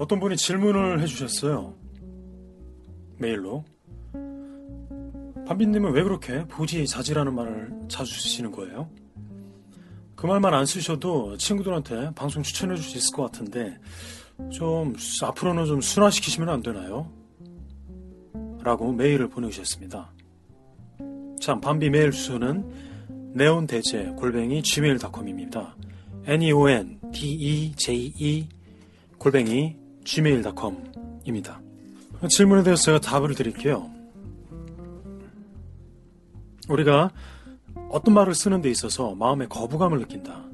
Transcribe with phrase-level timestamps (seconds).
[0.00, 1.74] 어떤 분이 질문을 해주셨어요.
[3.18, 3.62] 메일로.
[5.46, 8.88] 반빈님은 왜 그렇게 보지 자지라는 말을 자주 쓰시는 거예요?
[10.16, 13.78] 그 말만 안 쓰셔도 친구들한테 방송 추천해 줄 수 있을 것 같은데
[14.50, 17.12] 좀 앞으로는 좀 순화시키시면 안 되나요?
[18.62, 20.14] 라고 메일을 보내주셨습니다.
[21.42, 25.76] 참 반비 메일 주소는 네온대제 골뱅이 gmail.com입니다.
[26.24, 26.88] n-e-o-n-d-e-j-e
[29.18, 31.60] 골뱅이 gmail.com입니다.
[32.28, 33.90] 질문에 대해서 제가 답을 드릴게요.
[36.68, 37.10] 우리가
[37.90, 40.44] 어떤 말을 쓰는 데 있어서 마음에 거부감을 느낀다.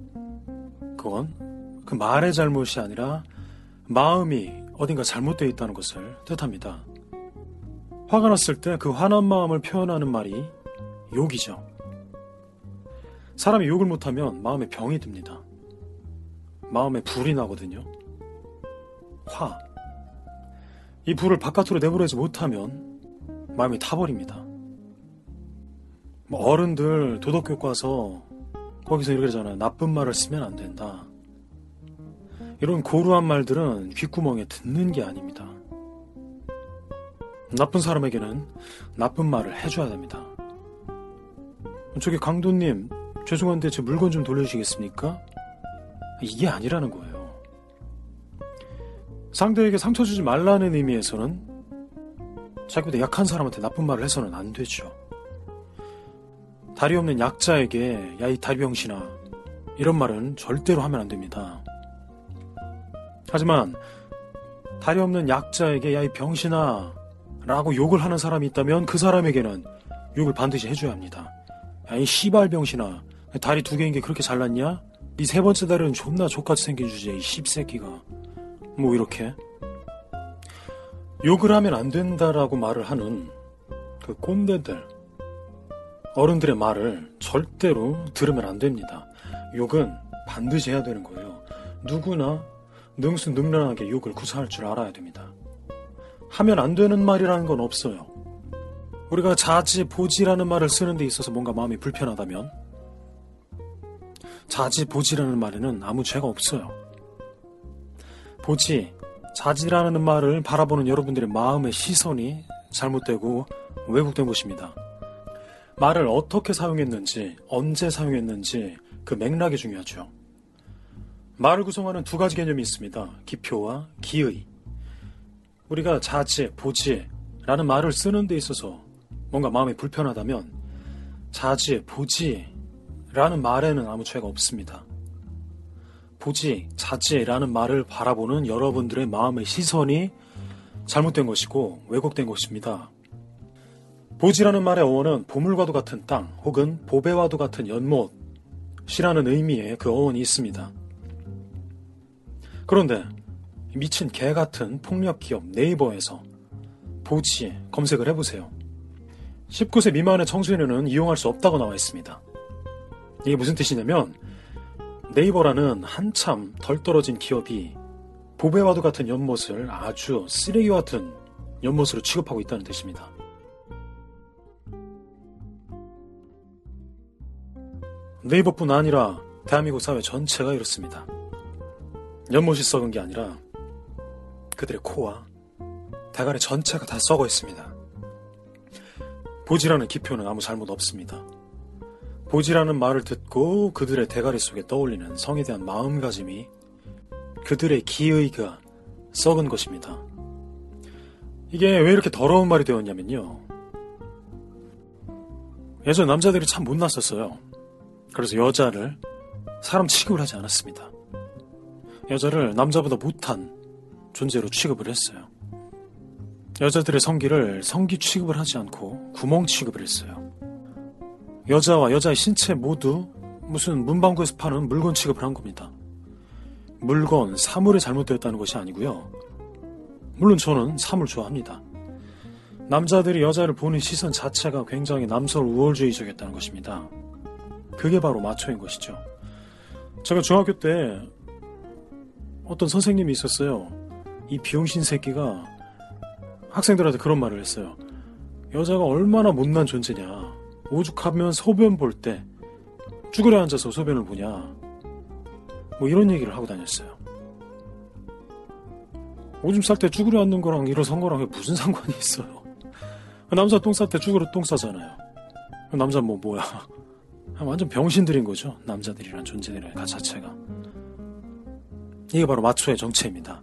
[0.96, 3.22] 그건 그 말의 잘못이 아니라
[3.86, 6.82] 마음이 어딘가 잘못되어 있다는 것을 뜻합니다.
[8.08, 10.44] 화가 났을 때 그 화난 마음을 표현하는 말이
[11.14, 11.64] 욕이죠.
[13.36, 15.40] 사람이 욕을 못하면 마음에 병이 듭니다.
[16.70, 17.84] 마음에 불이 나거든요.
[19.26, 19.58] 화.
[21.04, 23.00] 이 불을 바깥으로 내보내지 못하면
[23.56, 24.44] 마음이 타버립니다.
[26.28, 28.22] 뭐 어른들 도덕교과서
[28.84, 29.56] 거기서 이렇게 하잖아요.
[29.56, 31.04] 나쁜 말을 쓰면 안 된다.
[32.60, 35.46] 이런 고루한 말들은 귓구멍에 듣는 게 아닙니다.
[37.56, 38.44] 나쁜 사람에게는
[38.96, 40.24] 나쁜 말을 해줘야 됩니다.
[42.00, 42.88] 저기 강도님,
[43.26, 45.20] 죄송한데 제 물건 좀 돌려주시겠습니까?
[46.22, 47.15] 이게 아니라는 거예요.
[49.36, 51.38] 상대에게 상처 주지 말라는 의미에서는
[52.68, 54.90] 자기보다 약한 사람한테 나쁜 말을 해서는 안 되죠.
[56.74, 59.06] 다리 없는 약자에게 야 이 다리병신아
[59.76, 61.62] 이런 말은 절대로 하면 안 됩니다.
[63.30, 63.74] 하지만
[64.80, 66.94] 다리 없는 약자에게 야 이 병신아
[67.44, 69.64] 라고 욕을 하는 사람이 있다면 그 사람에게는
[70.16, 71.30] 욕을 반드시 해줘야 합니다.
[71.90, 73.02] 야이 씨발 병신아
[73.42, 74.80] 다리 두 개인 게 그렇게 잘났냐?
[75.18, 78.02] 네세 번째 다리는 존나 족같이 생긴 주제에 이 씹새끼가
[78.78, 79.34] 뭐 이렇게
[81.24, 83.30] 욕을 하면 안 된다라고 말을 하는
[84.02, 84.86] 그 꼰대들
[86.14, 89.06] 어른들의 말을 절대로 들으면 안 됩니다.
[89.54, 89.92] 욕은
[90.28, 91.42] 반드시 해야 되는 거예요.
[91.84, 92.44] 누구나
[92.96, 95.32] 능수능란하게 욕을 구사할 줄 알아야 됩니다.
[96.30, 98.06] 하면 안 되는 말이라는 건 없어요.
[99.10, 102.50] 우리가 자지 보지라는 말을 쓰는 데 있어서 뭔가 마음이 불편하다면
[104.48, 106.85] 자지 보지라는 말에는 아무 죄가 없어요.
[108.46, 108.92] 보지,
[109.34, 113.44] 자지라는 말을 바라보는 여러분들의 마음의 시선이 잘못되고
[113.88, 114.72] 왜곡된 것입니다.
[115.78, 120.08] 말을 어떻게 사용했는지, 언제 사용했는지 그 맥락이 중요하죠.
[121.38, 123.10] 말을 구성하는 두 가지 개념이 있습니다.
[123.26, 124.46] 기표와 기의.
[125.68, 128.80] 우리가 자지, 보지라는 말을 쓰는 데 있어서
[129.32, 130.52] 뭔가 마음이 불편하다면
[131.32, 134.84] 자지, 보지라는 말에는 아무 죄가 없습니다.
[136.18, 140.10] 보지, 자지라는 말을 바라보는 여러분들의 마음의 시선이
[140.86, 142.90] 잘못된 것이고 왜곡된 것입니다.
[144.18, 150.70] 보지라는 말의 어원은 보물과도 같은 땅 혹은 보배와도 같은 연못이라는 의미의 그 어원이 있습니다.
[152.66, 153.04] 그런데
[153.74, 156.22] 미친 개 같은 폭력 기업 네이버에서
[157.04, 158.50] 보지 검색을 해보세요.
[159.50, 162.20] 19세 미만의 청소년은 이용할 수 없다고 나와 있습니다.
[163.26, 164.14] 이게 무슨 뜻이냐면
[165.14, 167.74] 네이버라는 한참 덜 떨어진 기업이
[168.38, 171.12] 보배와도 같은 연못을 아주 쓰레기와 같은
[171.62, 173.08] 연못으로 취급하고 있다는 뜻입니다.
[178.22, 181.06] 네이버뿐 아니라 대한민국 사회 전체가 이렇습니다.
[182.32, 183.38] 연못이 썩은 게 아니라
[184.56, 185.24] 그들의 코와
[186.12, 187.74] 대가리 전체가 다 썩어 있습니다.
[189.46, 191.24] 보지라는 기표는 아무 잘못 없습니다.
[192.28, 196.46] 보지라는 말을 듣고 그들의 대가리 속에 떠올리는 성에 대한 마음가짐이
[197.44, 198.58] 그들의 기의가
[199.12, 200.02] 썩은 것입니다.
[201.52, 203.40] 이게 왜 이렇게 더러운 말이 되었냐면요.
[205.86, 207.38] 예전 남자들이 참 못났었어요.
[208.12, 208.96] 그래서 여자를
[209.62, 210.90] 사람 취급을 하지 않았습니다.
[212.10, 213.54] 여자를 남자보다 못한
[214.12, 215.28] 존재로 취급을 했어요.
[216.60, 220.25] 여자들의 성기를 성기 취급을 하지 않고 구멍 취급을 했어요.
[221.48, 223.06] 여자와 여자의 신체 모두
[223.42, 225.70] 무슨 문방구에서 파는 물건 취급을 한 겁니다.
[226.80, 229.10] 물건, 사물이 잘못되었다는 것이 아니고요.
[230.16, 231.62] 물론 저는 사물 좋아합니다.
[232.68, 236.88] 남자들이 여자를 보는 시선 자체가 굉장히 남성 우월주의적이었다는 것입니다.
[237.76, 238.98] 그게 바로 마초인 것이죠.
[240.02, 241.00] 제가 중학교 때
[242.44, 243.68] 어떤 선생님이 있었어요.
[244.28, 245.44] 이 비용신 새끼가
[246.50, 247.76] 학생들한테 그런 말을 했어요.
[248.52, 250.35] 여자가 얼마나 못난 존재냐.
[250.70, 252.24] 오죽하면 소변 볼 때
[253.12, 254.54] 쭈그려 앉아서 소변을 보냐.
[255.78, 256.96] 뭐 이런 얘기를 하고 다녔어요.
[259.42, 262.42] 오줌 쌀 때 쭈그려 앉는 거랑 일어선 거랑 무슨 상관이 있어요.
[263.30, 264.96] 남자 똥 쌀 때 쭈그려 똥 싸잖아요.
[265.72, 266.42] 남자 뭐 뭐야.
[267.40, 268.56] 완전 병신들인 거죠.
[268.64, 270.34] 남자들이란 존재들의 가 자체가.
[272.12, 273.42] 이게 바로 마초의 정체입니다.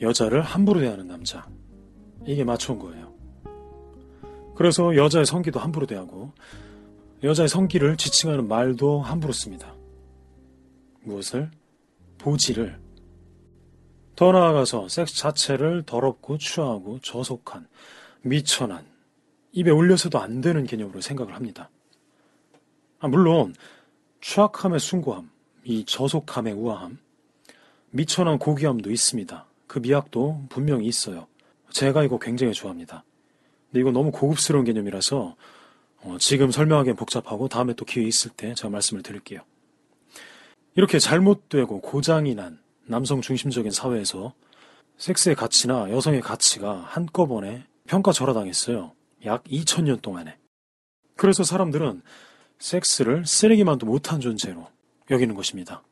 [0.00, 1.46] 여자를 함부로 대하는 남자.
[2.26, 3.11] 이게 마초인 거예요.
[4.62, 6.30] 그래서 여자의 성기도 함부로 대하고
[7.24, 9.74] 여자의 성기를 지칭하는 말도 함부로 씁니다.
[11.02, 11.50] 무엇을?
[12.18, 12.78] 보지를.
[14.14, 17.66] 더 나아가서 섹스 자체를 더럽고 추하고 저속한,
[18.20, 18.86] 미천한,
[19.50, 21.68] 입에 올려서도 안 되는 개념으로 생각을 합니다.
[23.00, 23.56] 아, 물론
[24.20, 25.28] 추악함의 숭고함,
[25.64, 26.98] 이 저속함의 우아함,
[27.90, 29.44] 미천한 고귀함도 있습니다.
[29.66, 31.26] 그 미학도 분명히 있어요.
[31.70, 33.02] 제가 이거 굉장히 좋아합니다.
[33.72, 35.34] 근데 이거 너무 고급스러운 개념이라서
[36.02, 39.40] 어, 지금 설명하기엔 복잡하고 다음에 또 기회 있을 때 제가 말씀을 드릴게요.
[40.74, 44.34] 이렇게 잘못되고 고장이 난 남성 중심적인 사회에서
[44.98, 48.92] 섹스의 가치나 여성의 가치가 한꺼번에 평가절하당했어요.
[49.24, 50.36] 약 2000년 동안에.
[51.16, 52.02] 그래서 사람들은
[52.58, 54.68] 섹스를 쓰레기만도 못한 존재로
[55.10, 55.82] 여기는 것입니다.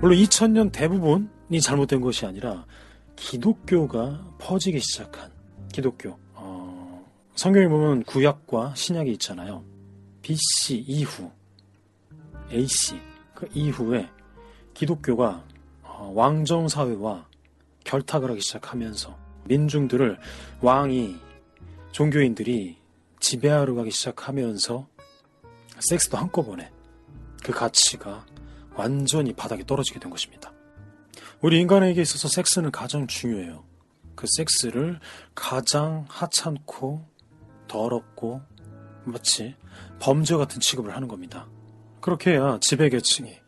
[0.00, 2.66] 물론 2000년 대부분이 잘못된 것이 아니라
[3.16, 5.30] 기독교가 퍼지기 시작한
[5.72, 6.18] 기독교.
[6.34, 7.04] 어,
[7.34, 9.64] 성경에 보면 구약과 신약이 있잖아요.
[10.22, 11.30] BC 이후,
[12.50, 12.98] AC
[13.34, 14.08] 그 이후에
[14.72, 15.44] 기독교가
[15.82, 17.26] 어, 왕정 사회와
[17.84, 20.18] 결탁을 하기 시작하면서 민중들을
[20.60, 21.16] 왕이
[21.92, 22.76] 종교인들이
[23.20, 24.86] 지배하러 가기 시작하면서
[25.80, 26.70] 섹스도 한꺼번에
[27.42, 28.24] 그 가치가
[28.76, 30.52] 완전히 바닥에 떨어지게 된 것입니다.
[31.40, 33.64] 우리 인간에게 있어서 섹스는 가장 중요해요.
[34.14, 35.00] 그 섹스를
[35.34, 37.06] 가장 하찮고
[37.68, 38.42] 더럽고
[39.04, 39.54] 마치
[39.98, 41.48] 범죄 같은 취급을 하는 겁니다.
[42.00, 43.40] 그렇게 해야 지배계층이